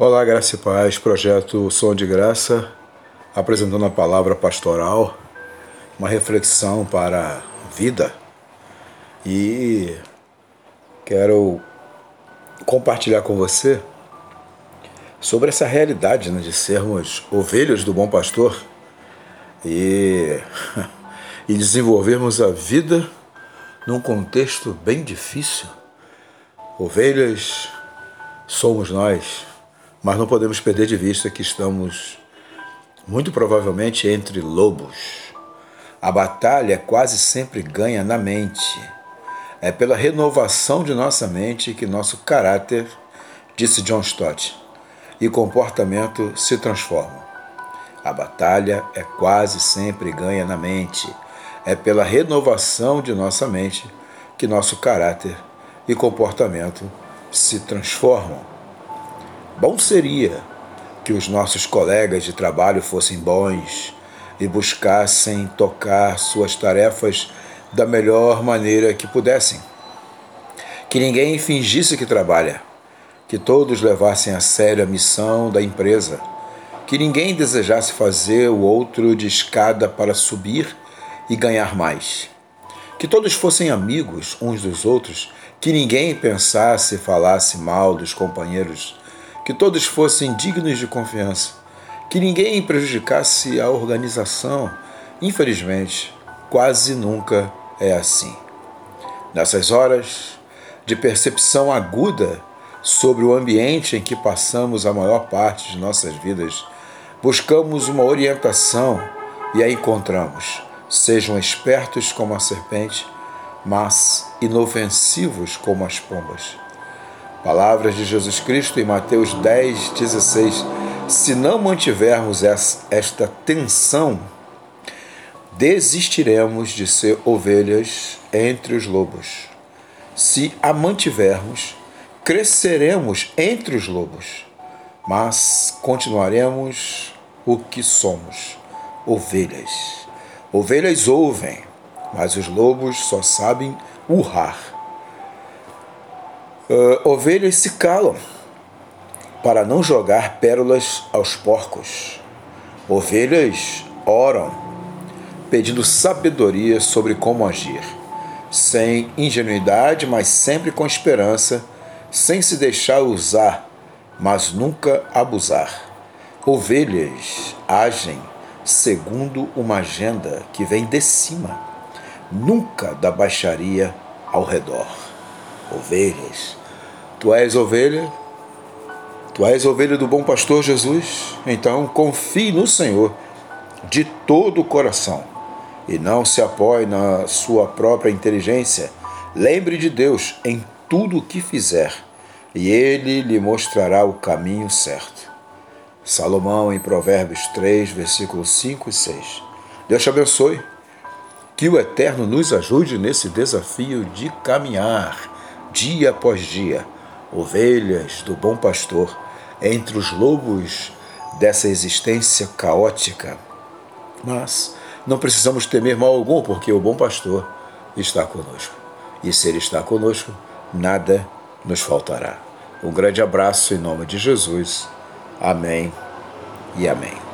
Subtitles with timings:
[0.00, 2.70] Olá, Graça e Paz, projeto Som de Graça,
[3.34, 5.18] apresentando a palavra pastoral,
[5.98, 8.14] uma reflexão para a vida
[9.26, 9.96] e
[11.04, 11.60] quero
[12.64, 13.80] compartilhar com você
[15.20, 18.56] sobre essa realidade né, de sermos ovelhas do bom pastor
[19.64, 20.38] e,
[21.48, 23.04] e desenvolvermos a vida
[23.84, 25.66] num contexto bem difícil.
[26.78, 27.68] Ovelhas
[28.46, 29.48] somos nós
[30.02, 32.18] mas não podemos perder de vista que estamos
[33.06, 34.96] muito provavelmente entre lobos.
[36.00, 38.80] A batalha quase sempre ganha na mente.
[39.60, 42.86] É pela renovação de nossa mente que nosso caráter,
[43.56, 44.56] disse John Stott,
[45.20, 47.26] e comportamento se transformam.
[48.04, 51.12] A batalha é quase sempre ganha na mente.
[51.66, 53.84] É pela renovação de nossa mente
[54.36, 55.36] que nosso caráter
[55.88, 56.88] e comportamento
[57.32, 58.47] se transformam.
[59.60, 60.40] Bom seria
[61.04, 63.92] que os nossos colegas de trabalho fossem bons
[64.38, 67.28] e buscassem tocar suas tarefas
[67.72, 69.60] da melhor maneira que pudessem.
[70.88, 72.62] Que ninguém fingisse que trabalha,
[73.26, 76.20] que todos levassem a sério a missão da empresa,
[76.86, 80.76] que ninguém desejasse fazer o outro de escada para subir
[81.28, 82.30] e ganhar mais.
[82.96, 88.96] Que todos fossem amigos uns dos outros, que ninguém pensasse e falasse mal dos companheiros
[89.48, 91.52] que todos fossem dignos de confiança,
[92.10, 94.70] que ninguém prejudicasse a organização.
[95.22, 96.14] Infelizmente,
[96.50, 98.36] quase nunca é assim.
[99.32, 100.38] Nessas horas
[100.84, 102.42] de percepção aguda
[102.82, 106.66] sobre o ambiente em que passamos a maior parte de nossas vidas,
[107.22, 109.02] buscamos uma orientação
[109.54, 110.60] e a encontramos.
[110.90, 113.06] Sejam espertos como a serpente,
[113.64, 116.67] mas inofensivos como as pombas.
[117.44, 120.64] Palavras de Jesus Cristo em Mateus 10, 16.
[121.06, 124.18] Se não mantivermos esta tensão,
[125.52, 129.48] desistiremos de ser ovelhas entre os lobos.
[130.16, 131.76] Se a mantivermos,
[132.24, 134.44] cresceremos entre os lobos,
[135.06, 137.14] mas continuaremos
[137.46, 138.58] o que somos:
[139.06, 139.70] ovelhas.
[140.52, 141.60] Ovelhas ouvem,
[142.12, 144.77] mas os lobos só sabem urrar.
[146.70, 148.14] Uh, ovelhas se calam
[149.42, 152.20] para não jogar pérolas aos porcos.
[152.86, 154.52] Ovelhas oram,
[155.50, 157.80] pedindo sabedoria sobre como agir,
[158.50, 161.64] sem ingenuidade, mas sempre com esperança,
[162.10, 163.66] sem se deixar usar,
[164.20, 165.82] mas nunca abusar.
[166.44, 168.20] Ovelhas agem
[168.62, 171.58] segundo uma agenda que vem de cima,
[172.30, 173.94] nunca da baixaria
[174.30, 175.07] ao redor.
[175.70, 176.56] Ovelhas
[177.20, 178.08] Tu és ovelha,
[179.34, 183.12] tu és ovelha do bom pastor Jesus, então confie no Senhor
[183.90, 185.24] de todo o coração
[185.88, 188.92] e não se apoie na sua própria inteligência.
[189.34, 191.92] Lembre de Deus em tudo o que fizer
[192.54, 195.28] e ele lhe mostrará o caminho certo.
[196.04, 199.42] Salomão em Provérbios 3, versículos 5 e 6.
[199.88, 200.60] Deus te abençoe.
[201.56, 205.37] Que o Eterno nos ajude nesse desafio de caminhar
[205.72, 206.86] dia após dia
[207.32, 209.16] ovelhas do bom pastor,
[209.60, 210.92] entre os lobos
[211.38, 213.36] dessa existência caótica.
[214.24, 214.74] Mas
[215.06, 217.46] não precisamos temer mal algum, porque o bom pastor
[217.96, 218.74] está conosco.
[219.22, 220.32] E se ele está conosco,
[220.72, 221.26] nada
[221.64, 222.38] nos faltará.
[222.82, 224.88] Um grande abraço em nome de Jesus.
[225.40, 225.92] Amém
[226.76, 227.27] e amém.